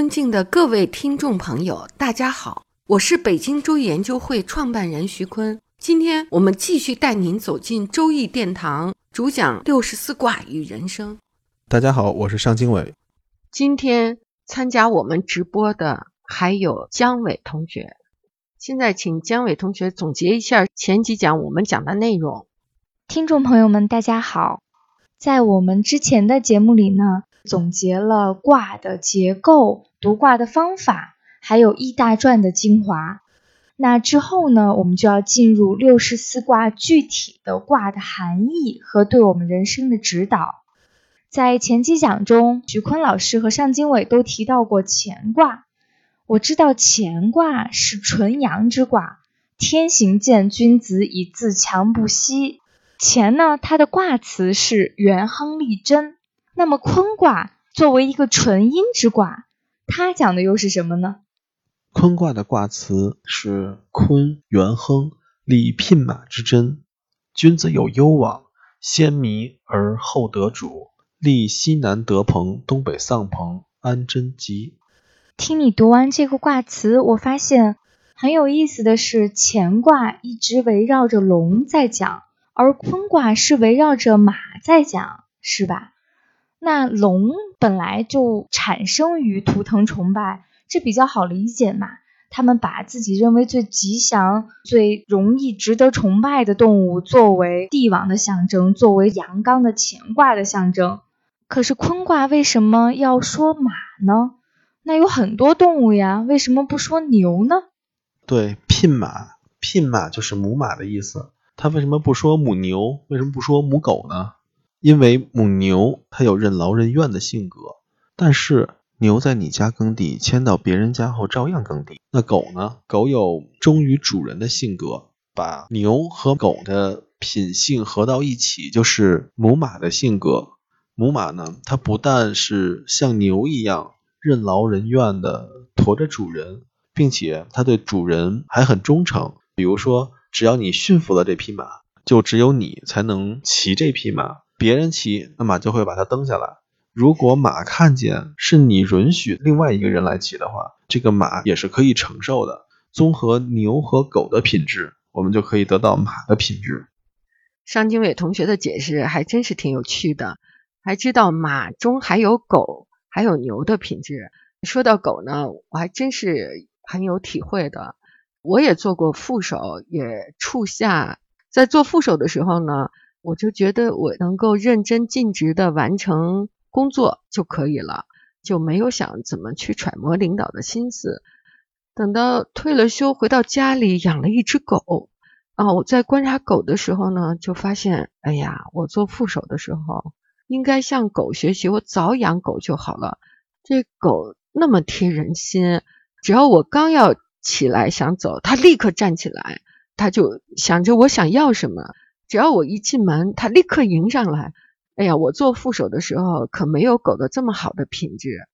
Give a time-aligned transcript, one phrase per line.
[0.00, 5.60] 尊敬的各位听众朋友，大家好，我是北京周易研究会创办人徐坤。
[5.76, 11.18] 今天我们继续带您走进周易殿堂，主讲六十四卦与人生。
[11.68, 12.94] 大家好，我是尚经纬。
[13.52, 17.94] 今天参加我们直播的还有姜伟同学。
[18.58, 22.46] 现在请姜伟同学总结一下前几讲我们讲的内容。
[23.06, 24.62] 听众朋友们，大家好，
[25.18, 27.24] 在我们之前的节目里呢。
[27.44, 33.22] 总结了卦的结构、读卦的方法，还有易大传的精华。
[33.76, 40.56] 那之后呢，我们就要进入六十四卦具体的卦的含义和对我们人生的指导。
[41.30, 45.64] 在前期讲中，徐坤老师和尚经纬都提到过乾卦。
[46.26, 49.20] 我知道乾卦是纯阳之卦，
[49.56, 52.60] 天行健，君子以自强不息。
[53.00, 56.16] 乾呢，它的卦辞是元亨利贞。
[56.60, 59.46] 那么坤卦作为一个纯阴之卦，
[59.86, 61.20] 它讲的又是什么呢？
[61.90, 65.12] 坤卦的卦辞是坤元亨，
[65.46, 66.82] 利牝马之贞。
[67.32, 68.42] 君子有攸往，
[68.78, 70.88] 先迷而后得主，
[71.18, 74.76] 利西南得朋，东北丧朋，安贞吉。
[75.38, 77.76] 听你读完这个卦辞，我发现
[78.14, 85.94] 很有意思的是，乾卦一直围绕着龙在讲，而坤卦是围绕着马在讲，是吧？
[86.60, 91.88] 那龙本来就产生于图腾崇拜，这比较好理解嘛。
[92.28, 101.00] 他们把自己认为最吉祥、最容易值得崇拜的动物作为帝王的象征，作为阳刚的乾卦的象征。
[101.48, 103.72] 可是坤卦为什么要说马
[104.04, 104.34] 呢？
[104.84, 107.56] 那有很多动物呀，为什么不说牛呢？
[108.26, 111.30] 对，牝马，牝马就是母马的意思。
[111.56, 113.00] 他为什么不说母牛？
[113.08, 114.34] 为什么不说母狗呢？
[114.80, 117.60] 因为母牛它有任劳任怨的性格，
[118.16, 122.00] 但是牛在你家耕地，迁到别人家后照样耕地。
[122.10, 122.78] 那狗呢？
[122.86, 130.48] 狗有忠于主人的性格，把牛和狗的品性合到一起，就是母马的性格。
[130.94, 136.62] 母马呢，它不但是像牛一样任劳任怨的驮着主人，
[136.94, 139.34] 并且它对主人还很忠诚。
[139.54, 141.66] 比如说，只要你驯服了这匹马，
[142.06, 144.38] 就只有你才能骑这匹马。
[144.60, 146.58] 别人骑，那马就会把它蹬下来。
[146.92, 152.66] 如果马看见是你允许另外一个人来骑的话，这个马也是可以承受的。
[152.92, 156.88] 综合牛和狗的品质，我们就可以得到马的品质。
[157.64, 160.36] 商经纬同学的解释还真是挺有趣的，
[160.82, 164.30] 还知道马中还有狗，还有牛的品质。
[164.62, 167.94] 说到狗呢，我还真是很有体会的。
[168.42, 171.18] 我也做过副手，也处下，
[171.48, 172.90] 在做副手的时候呢。
[173.22, 178.06] 我就觉得我能够认真尽职的完成工作就可以了，
[178.42, 181.22] 就没有想怎么去揣摩领导的心思。
[181.94, 185.10] 等到退了休回到家里养了一只狗，
[185.54, 190.14] 啊，我在观察狗的时候呢，就发现，哎呀，我做副手的时候
[190.46, 193.18] 应该向狗学习，我早养狗就好了。
[193.62, 195.82] 这狗那么贴人心，
[196.22, 199.60] 只要我刚要起来想走，它立刻站起来，
[199.96, 201.92] 它就想着我想要什么。
[202.30, 204.52] 只要我一进门，它立刻迎上来。
[204.94, 208.46] 哎呀，我做副手的时候可没有狗的这么好的品质，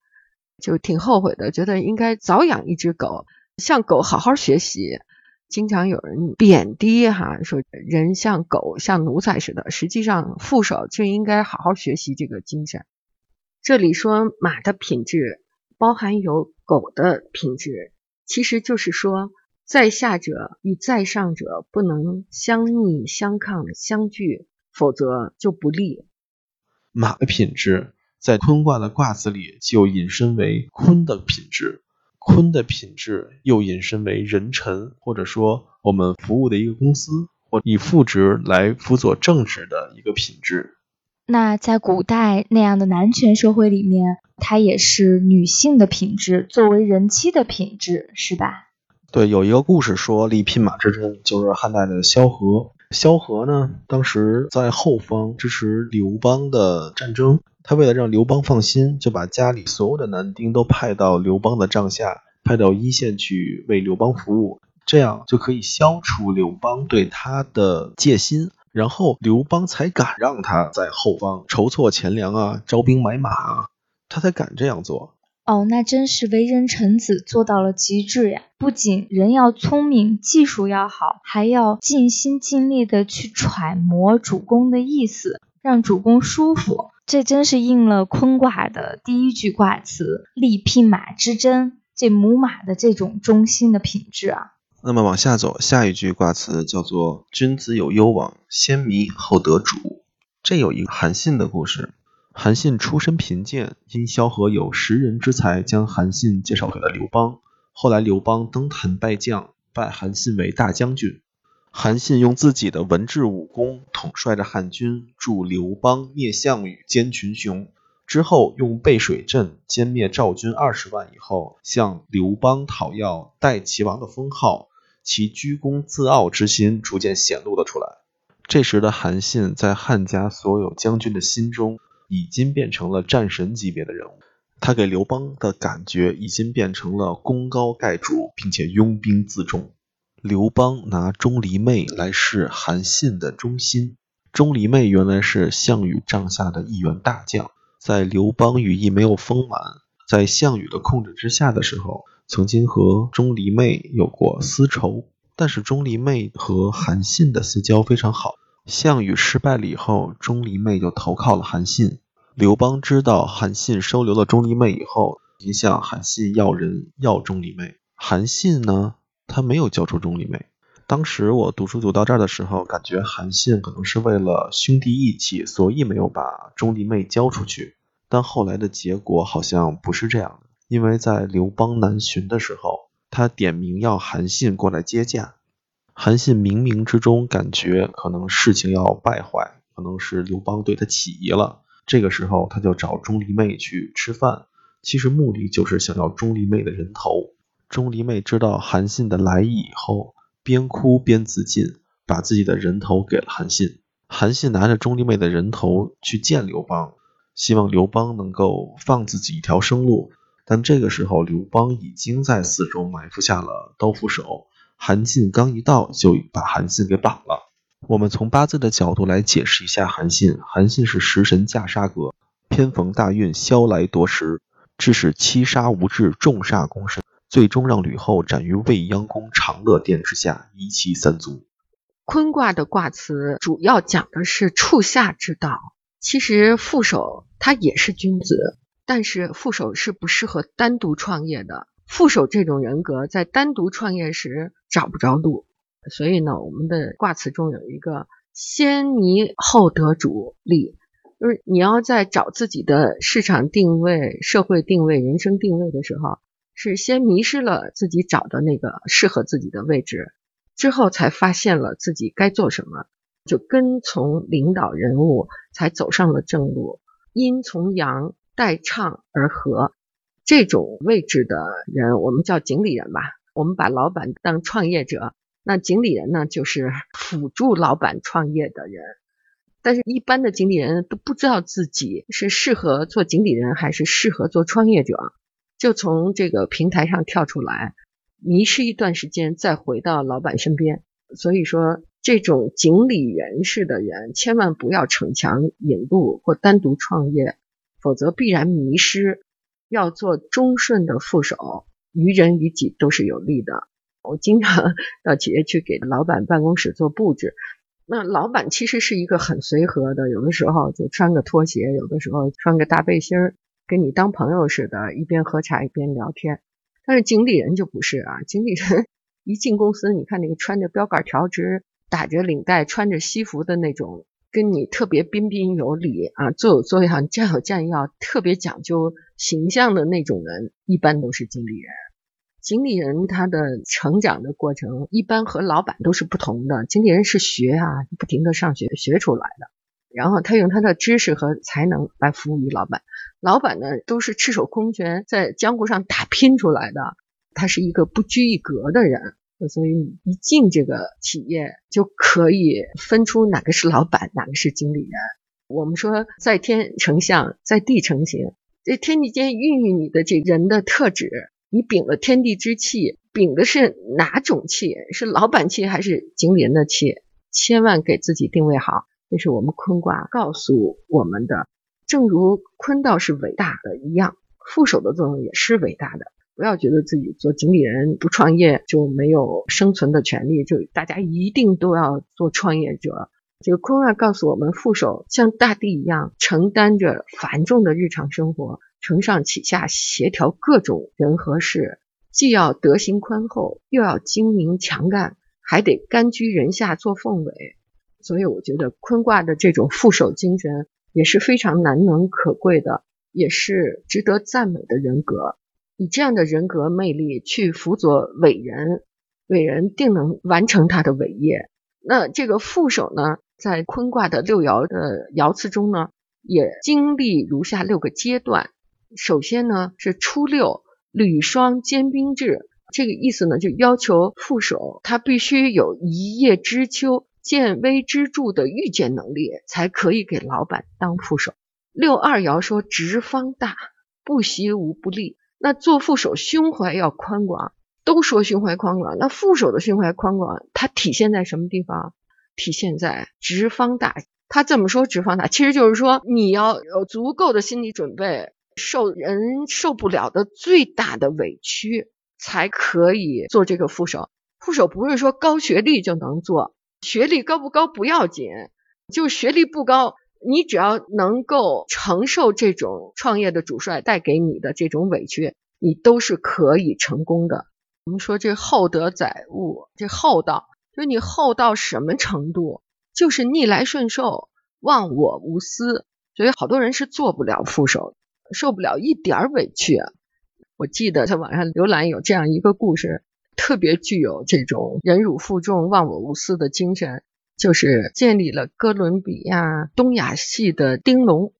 [0.63, 1.51] 就挺后悔的。
[1.51, 3.27] 觉得应该早养一只狗，
[3.59, 4.99] 向狗好好学习。
[5.51, 9.71] 经常有人贬低哈，说人像狗像奴才似的。
[9.71, 12.87] 实际上，副手就应该好好学习这个精神。
[13.61, 15.43] 这里说马的品质
[15.77, 17.93] 包含有狗的品质，
[18.25, 19.31] 其实就是说。
[19.67, 26.07] 在下者与在上者不能相逆相抗相拒，否则就不利。
[26.93, 31.83] 马的品质在坤卦的卦子里就引申为坤的品质，
[32.21, 37.11] 坤的品质又引申为人臣，或者说我们服务的一个公司
[37.51, 40.77] 或以副职来辅佐正职的一个品质。
[41.27, 48.66] 那在古代那样的男权社会里面，它也是女性的品质，作为人妻的品质，是吧？
[49.13, 52.73] 对，有一个故事说，立牝马之贞就是汉代的萧何。
[52.91, 68.51] 萧何呢，当时在后方支持刘邦的战争，他为了让刘邦放心，就把家里所有的男丁都派到刘邦的帐下，派到一线去为刘邦服务，这样就可以消除刘邦对他的戒心。
[68.71, 73.67] 然后刘邦才敢让他在后方筹措钱粮啊，招兵买马啊，
[74.11, 75.16] 他才敢这样做。
[75.47, 78.43] 哦，那真是为人臣子做到了极致呀！
[78.59, 86.87] 不仅人要聪明，技术要好，还要尽心尽力的去揣摩主公的意思，让主公舒服。
[87.07, 94.55] 这真是应了坤卦的第一句卦词“力聘马之真”，这母马的这种忠心的品质啊。
[94.83, 100.03] 那么往下走，下一句卦词叫做“君子有攸往，先迷后得主”。
[100.43, 101.91] 这有一个韩信的故事。
[102.39, 107.39] 韩信出身贫贱，因萧何有识人之才，将韩信介绍给了刘邦。
[107.73, 111.23] 后来刘邦登坛拜将，拜韩信为大将军。
[111.71, 117.69] 韩信用自己的文治武功，统帅着汉军，助刘邦灭项羽、歼群雄。
[118.07, 124.69] 之后用背水阵歼灭赵军二十万以后，向刘邦讨要代齐王的封号，
[125.03, 127.97] 其居功自傲之心逐渐显露了出来。
[128.47, 131.79] 这时的韩信，在汉家所有将军的心中。
[132.09, 134.13] 已经变成了战神级别的人物，
[134.61, 139.73] 他给刘邦的感觉已经变成了功高盖主，并且拥兵自重。
[140.23, 143.97] 刘邦拿钟离昧来试韩信的忠心。
[144.33, 147.51] 钟离昧原来是项羽帐下的一员大将，
[147.81, 149.61] 在刘邦羽翼没有丰满，
[150.09, 155.09] 在项羽的控制之下的时候，曾经和钟离昧有过私仇。
[155.39, 158.37] 但是钟离昧和韩信的私交非常好。
[158.67, 162.01] 项羽失败了以后，钟离昧就投靠了韩信。
[162.35, 167.77] 刘邦知道韩信收留了钟离昧以后，就向韩信要人要钟离昧。
[167.95, 168.97] 韩信呢，
[169.29, 170.47] 他没有交出钟离昧。
[170.89, 176.23] 当时我读书读到这儿的时候，感觉韩信可能是为了兄弟义气，所以没有把
[176.57, 177.77] 钟离昧交出去。
[178.09, 185.35] 但后来的结果好像不是这样的，因为在刘邦南巡的时候，他点名要韩信过来接驾。
[185.99, 191.63] 韩信冥冥之中感觉可能事情要败坏，可能是刘邦对他起疑了。
[191.87, 194.45] 这个时候，他就找钟离昧去吃饭，
[194.83, 197.31] 其实目的就是想要钟离昧的人头。
[197.71, 201.65] 钟离昧知道韩信的来意以后，边哭边自尽，
[202.05, 203.79] 把自己的人头给了韩信。
[204.07, 206.93] 韩信拿着钟离昧的人头去见刘邦，
[207.35, 210.13] 希望刘邦能够放自己一条生路。
[210.45, 214.47] 但这个时候，刘邦已经在四周埋伏下了刀斧手。
[214.77, 217.51] 韩信刚一到，就把韩信给绑了。
[217.89, 220.39] 我们从八字的角度来解释一下韩信。
[220.47, 222.15] 韩信是食神驾杀格，
[222.49, 224.41] 偏逢大运，枭来夺食，
[224.79, 231.45] 致使七杀无至，重煞攻身，最终让吕后斩于未央宫长乐殿之下，遗其三族。
[232.05, 235.59] 坤卦的卦辞主要讲的是处下之道。
[235.99, 241.67] 其实副手他也是君子，但是副手是不适合单独创业的。
[241.87, 245.47] 副手这种人格在单独创业时找不着路，
[245.91, 250.77] 所以呢，我们的卦辞中有一个“先迷后得主力”，
[251.19, 256.19] 就是你要在找自己的市场定位、社会定位、人生定位的时候，
[256.55, 260.13] 是先迷失了自己找的那个适合自己的位置，
[260.57, 262.87] 之后才发现了自己该做什么，
[263.25, 266.81] 就跟从领导人物才走上了正路。
[267.13, 269.73] 阴从阳，代唱而和。
[270.27, 273.01] 这种位置的人，我们叫经理人吧。
[273.33, 275.15] 我们把老板当创业者，
[275.45, 278.83] 那经理人呢，就是辅助老板创业的人。
[279.63, 285.13] 但是，一般的经理人都不知道自己是适合做经理人，还是适合做创业者，
[285.59, 287.75] 就从这个平台上跳出来，
[288.21, 290.83] 迷失一段时间，再回到老板身边。
[291.15, 297.37] 所以说，这种经理人式的人，千万不要逞强引路或单独创业，
[297.81, 299.21] 否则必然迷失。
[299.69, 303.69] 要做忠顺的副手，于人于己都是有利的。
[304.03, 307.35] 我经常 到企业去给老板办公室做布置，
[307.87, 313.35] 那老板其实是一个很随和的，有的时候就穿个拖鞋，有的时候穿个大背心儿，
[313.67, 316.41] 跟你当朋友似的，一边喝茶一边聊天。
[316.85, 318.87] 但是经理人就不是啊，经理人
[319.25, 324.07] 一进公司，你看那个穿着标杆条直、打着领带、穿着西服的那种。
[324.31, 331.71] 跟你特别彬彬有礼啊，做有做样，站有站要，特别讲究形象的那种人，一般都是经理人。
[332.43, 336.65] 经理人他的成长的过程，一般和老板都是不同的。
[336.67, 337.67] 经理人是学啊，
[337.99, 339.47] 不停的上学学出来的，
[339.93, 342.83] 然后他用他的知识和才能来服务于老板。
[343.21, 346.97] 老板呢，都是赤手空拳在江湖上打拼出来的，
[347.35, 349.15] 他是一个不拘一格的人。
[349.49, 354.91] 所以你一进这个企业，就可以分出哪个是老板，哪个是经理人。
[355.47, 358.33] 我们说在天成象，在地成形，
[358.65, 361.11] 这天地间孕育你的这人的特质，
[361.51, 364.75] 你秉了天地之气，秉的是哪种气？
[364.93, 366.97] 是老板气还是经理人的气？
[367.31, 371.47] 千万给自己定位好，这是我们坤卦告诉我们的。
[371.87, 374.17] 正如坤道是伟大的一样，
[374.53, 376.07] 副手的作用也是伟大的。
[376.37, 383.11] 不要觉得自己做经理人不创业就没有生存的权利，就大家一定都要做创业者。
[383.41, 391.79] 这个坤卦告诉我们，副手像大地一样，承担着繁重的日常生活，承上启下，协调各种人和事，
[392.13, 397.57] 既要德行宽厚，又要精明强干，还得甘居人下做凤尾。
[398.01, 400.67] 所以，我觉得坤卦的这种副手精神。
[400.93, 405.37] 也是非常难能可贵的，也是值得赞美的人格。
[405.77, 408.83] 以这样的人格魅力去辅佐伟人，
[409.27, 411.49] 伟人定能完成他的伟业。
[411.81, 415.91] 那这个副手呢，在坤卦的六爻的爻辞中呢，
[416.23, 418.51] 也经历如下六个阶段。
[418.97, 427.07] 首先呢，是初六履霜兼冰制，这个意思呢，就要求副手他必须有一叶知秋。
[427.27, 431.33] 见微知著的预见能力，才可以给老板当副手。
[431.73, 433.57] 六二爻说直方大，
[434.05, 435.17] 不习无不利。
[435.39, 437.53] 那做副手胸怀要宽广，
[437.85, 441.95] 都说胸怀宽广，那副手的胸怀宽广，它体现在什么地方？
[442.37, 443.95] 体现在直方大。
[444.29, 454.11] 他这么说直方大，其实就是说你要有足够的心理准备，受人受不了的最大的委屈，才可以做这个副手。
[454.41, 456.55] 副手不是说高学历就能做。
[456.81, 458.29] 学历高不高不要紧，
[458.93, 467.47] 就学历不高，你只要能够承受这种创业的主帅带给你的这种委屈，你都是可以成功的。
[467.85, 472.63] 我们说这厚德载物，这厚道，就是你厚到什么程度，
[472.95, 474.29] 就是逆来顺受，
[474.61, 475.85] 忘我无私。
[476.15, 477.95] 所以好多人是做不了副手，
[478.33, 479.79] 受不了一点委屈。
[480.57, 483.03] 我记得在网上浏览有这样一个故事。
[483.39, 487.03] 特别具有这种忍辱负重、忘我无私的精神，
[487.37, 491.33] 就是建立了哥伦比亚东亚系的丁龙。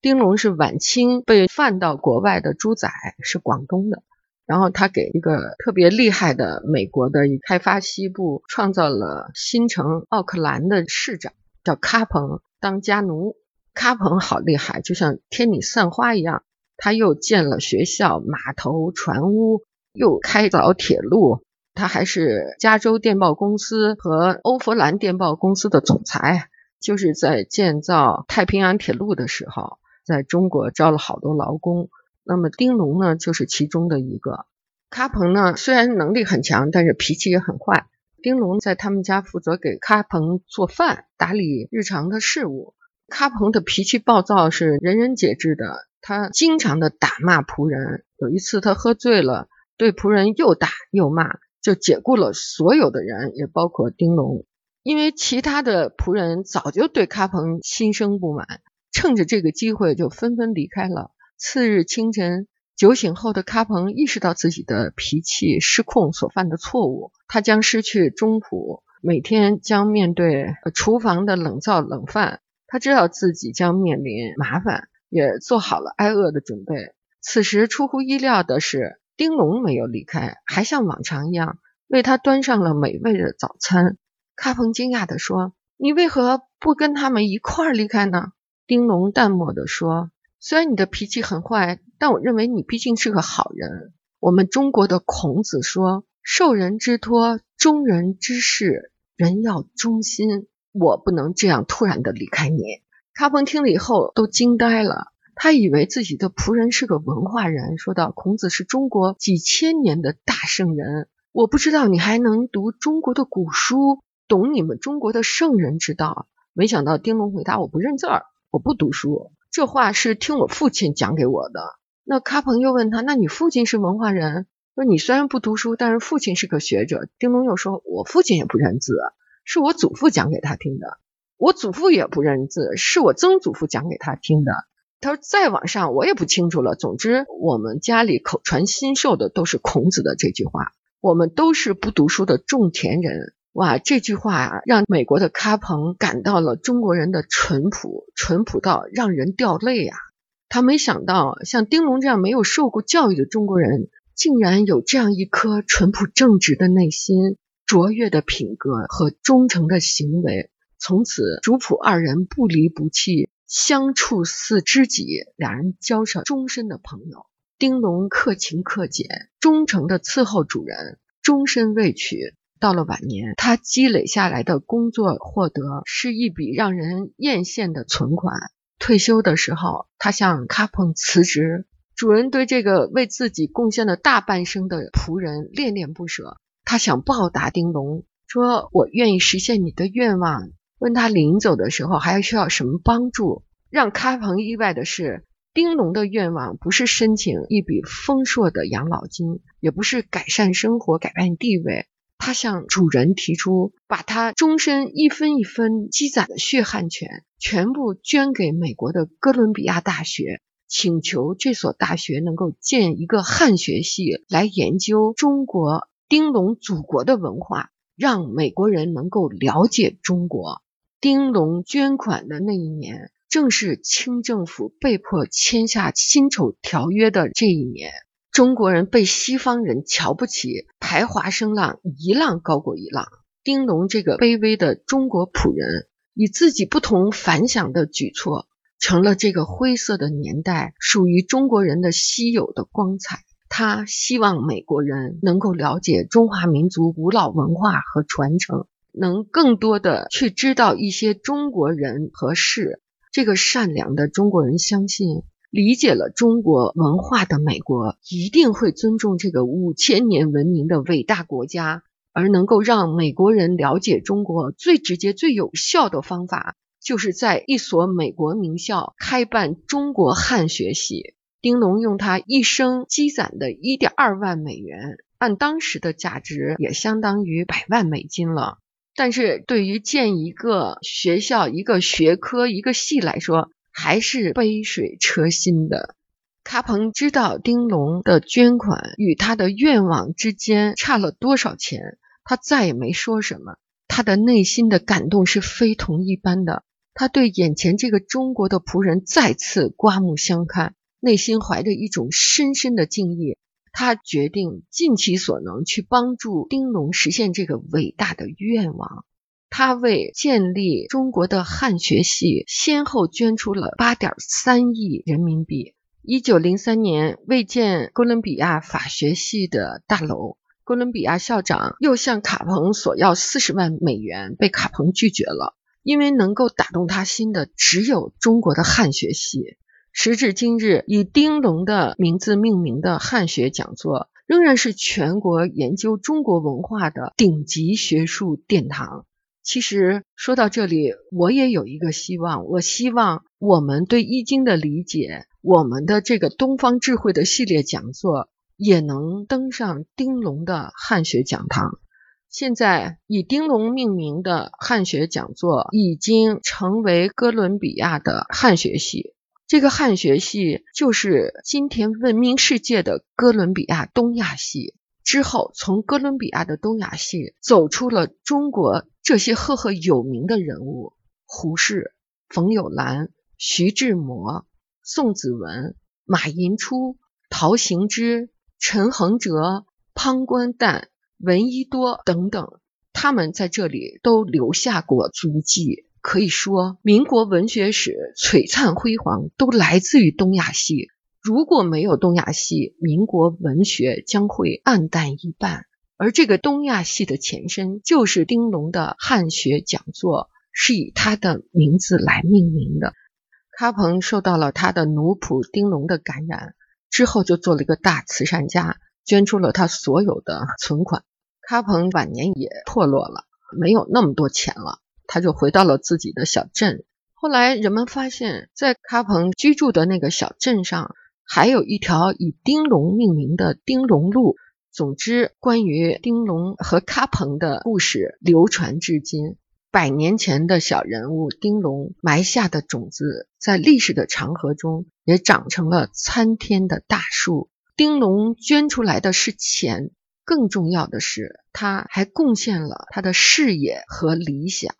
[0.00, 2.88] 丁龙是晚清被贩到国外的猪仔，
[3.22, 4.02] 是广东的。
[4.46, 11.32] 然后他给一个特别厉害的美国的开发西部，创造了新城奥克兰的市长，
[11.64, 13.36] 叫卡彭当家奴。
[13.74, 16.42] 卡彭好厉害，就像天女散花一样。
[16.76, 19.62] 他又建了学校、码头、船坞。
[19.92, 26.48] 又开凿铁路，他还是加州电报公司和欧弗兰电报公司的总裁。
[26.80, 31.90] 就是在建造太平洋铁路的时候，在中国招了好多劳工。
[32.24, 34.46] 那么丁龙呢，就是其中的一个。
[34.88, 37.84] 卡彭呢，虽然能力很强，但是脾气也很坏。
[38.22, 42.74] 丁龙在他们家负责给卡彭做饭、打理日常的事务。
[43.08, 45.86] 卡彭的脾气暴躁，是人人皆知的。
[46.00, 48.04] 他经常的打骂仆人。
[48.16, 49.48] 有一次他喝醉了。
[49.76, 54.44] 对仆人又打又骂，就解雇了所有的人，也包括丁龙。
[54.82, 61.10] 因为其他的仆人早就对卡彭心生不满，趁着这个机会就纷纷离开了。
[61.36, 72.40] 次日清晨，酒醒后的卡彭意识到自己的脾气失控所犯的错误，他将失去中仆，每天将面对厨房的冷灶冷饭。
[72.66, 76.94] 他知道自己将面临麻烦，也做好了挨饿的准备。
[77.20, 78.99] 此时出乎意料的是。
[79.20, 81.58] 丁龙没有离开，还像往常一样
[81.88, 83.98] 为他端上了美味的早餐。
[84.34, 88.28] 卡彭惊讶地说：“你为何不跟他们一块儿离开呢？”
[88.66, 90.10] 丁龙淡漠地说
[90.40, 93.92] ：“虽然你的脾气很坏，但我认为你毕竟是个好人。
[94.20, 102.62] 我们中国的孔子说：‘受人之托，忠人之事，人要忠心。’我不能这样突然的离开你。”
[103.12, 105.08] 卡彭听了以后都惊呆了。
[105.42, 121.62] 他以为自己的仆人是个文化人，说道：“孔子是中国几千年的大圣人，我不知道你还能读中国的古书，懂你们中国的圣人之道。”没想到丁龙回答：“我不认字儿，我不读书。”这话是听我父亲讲给我的。
[122.04, 124.46] 那卡朋又问他：“那你父亲是文化人？
[124.74, 128.92] 说你虽然不读书，但是父亲是个学者。”丁龙又说：“我父亲也不认字，
[129.44, 130.98] 是我祖父讲给他听的。
[131.38, 134.52] 我祖父也不认字，是我曾祖父讲给他听的。”
[135.00, 136.74] 他说：“再往上，我也不清楚了。
[136.74, 140.72] 总之，我们家里口传心授的都是孔子的这句话。
[141.00, 143.32] 我们都是不读书的种田人。
[143.52, 149.96] 哇，这句话让美国的卡彭感到了中国人的淳朴，淳朴到让人掉泪啊！
[150.50, 160.50] 他没想到，像丁龙这样没有受过教育的中国人，竟然有这样一颗淳朴正直的内心、卓越的品格和忠诚的行为。
[160.78, 167.26] 从此，主仆二人不离不弃。”相处似知己，两人交上终身的朋友。
[167.58, 172.36] 丁龙克勤克俭，忠诚的伺候主人，终身未娶。
[172.60, 178.34] 到了晚年，他积累下来的工作获得是一笔让人艳羡的存款。
[178.78, 181.66] 退休的时候，他向卡彭辞职。
[181.96, 190.50] 主人对这个为自己贡献了大半生的仆人恋恋不舍，他想报答丁龙，说：“我愿意实现你的愿望。”
[190.80, 193.42] 问他临走的时候还要需要什么帮助？
[193.68, 201.84] 让卡彭意外的是，丁龙的愿望不是申请一笔丰硕的养老金，也不是改善生活、改变地位。
[202.16, 220.62] 他向主人提出，把他终身一分一分积攒的血汗钱全部捐给美国的哥伦比亚大学，请求这所大学能够建一个汉学系来研究中国丁龙祖国的文化，让美国人能够了解中国。
[221.00, 227.90] 丁龙捐款的那一年，正是清政府被迫签下辛丑条约的这一年。
[228.30, 233.08] 中国人被西方人瞧不起，排华声浪一浪高过一浪。
[233.42, 238.46] 丁龙这个卑微的中国仆人，以自己不同凡响的举措，
[238.78, 243.20] 成了这个灰色的年代属于中国人的稀有的光彩。
[243.48, 252.80] 他希望美国人能够了解中华民族古老文化和传承，能更多的去知道一些中国人和事。
[253.12, 255.22] 这个善良的中国人相信。
[255.52, 261.82] 理解了中国文化的美国一定会尊重这个五千年文明的伟大国家，
[262.12, 271.14] 而能够让美国人了解中国最直接、最有效的方法，就是在一所美国名校开办中国汉学系。
[271.40, 278.58] 丁龙用他一生积攒的一点二万美元，按当时的价值也相当于百万美金了。
[278.94, 285.94] 但是对于建一个学校、一个学科、一个系来说，还是杯水车薪的。
[286.42, 293.56] 卡彭知道丁龙的捐款与他的愿望之间差了多少钱，他再也没说什么。
[293.86, 296.64] 他的内心的感动是非同一般的。
[296.94, 303.36] 他对眼前这个中国的仆人再次刮目相看，内心怀着一种深深的敬意。
[303.72, 309.04] 他决定尽其所能去帮助丁龙实现这个伟大的愿望。
[309.48, 315.74] 他为建立中国的汉学系，先后捐出了八点三亿人民币。
[316.02, 325.56] 一九零三年，为建哥伦比亚法学系的大楼，哥伦比亚校长又向卡彭索要四十万美元，被卡彭拒绝了。
[325.82, 329.56] 因为能够打动他心的只有中国的汉学系。
[329.92, 339.04] 时至今日，以丁龙的名字命名的汉学讲座，仍然是全国研究中国文化的顶级学术殿堂。
[339.42, 342.46] 其实说到这里，我也有一个希望。
[342.46, 351.78] 我希望我们对《易经》的理解，我们的这个东方智慧的系列讲座，也能登上丁龙的汉学讲堂。
[352.28, 359.14] 现在以丁龙命名的汉学讲座，已经成为哥伦比亚的汉学系。
[359.50, 364.76] 这个汉学系就是今天闻名世界的哥伦比亚东亚系。
[365.02, 370.92] 之后，从哥伦比亚的东亚系走出了中国这些赫赫有名的人物：
[371.24, 371.92] 胡适、
[372.28, 374.46] 冯友兰、徐志摩、
[374.84, 376.96] 宋子文、马寅初、
[377.28, 380.84] 陶行知、陈恒哲、潘官旦、
[381.18, 382.60] 闻一多等等。
[382.92, 385.86] 他们在这里都留下过足迹。
[386.00, 390.88] 可以说，民国文学史璀璨辉煌都来自于东亚系。
[391.20, 395.66] 如果没有东亚系，民国文学将会黯淡一半。
[395.98, 402.94] 而这个东亚系的前身，就是丁龙的汉学讲座，是以他的名字来命名的。
[403.58, 406.54] 卡彭受到了他的奴仆丁龙的感染，
[406.88, 411.04] 之后就做了一个大慈善家，捐出了他所有的存款。
[411.42, 413.26] 卡彭晚年也破落了，
[413.58, 414.78] 没有那么多钱了，
[415.10, 416.84] 他就回到了自己的小镇。
[417.14, 420.94] 后来人们发现，在卡彭居住的那个小镇上。
[421.32, 424.34] 还有一条以丁龙命名的丁龙路。
[424.72, 429.36] 总之，关于丁龙和卡彭的故事流传至今。
[429.70, 437.48] 百年前的小人物丁龙埋下的种子，在历史的长河中也长成了参天的大树。
[437.76, 439.92] 丁龙捐出来的是钱，
[440.24, 444.74] 更重要的是，他还贡献了他的事业和理想。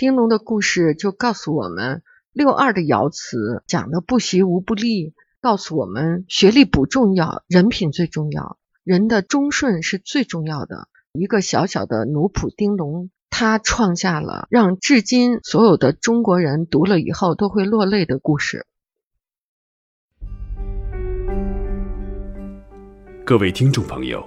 [0.00, 5.12] 丁龙的故事就告诉我们：六二的爻辞讲的“不习无不立”。
[5.42, 8.56] 告诉我们，学历不重要，人品最重要。
[8.82, 10.88] 人的忠顺是最重要的。
[11.12, 18.64] 一个小小的奴仆丁龙，他创下了让至今所有的中国人读了以后都会落泪的故事。
[23.26, 24.26] 各位听众朋友，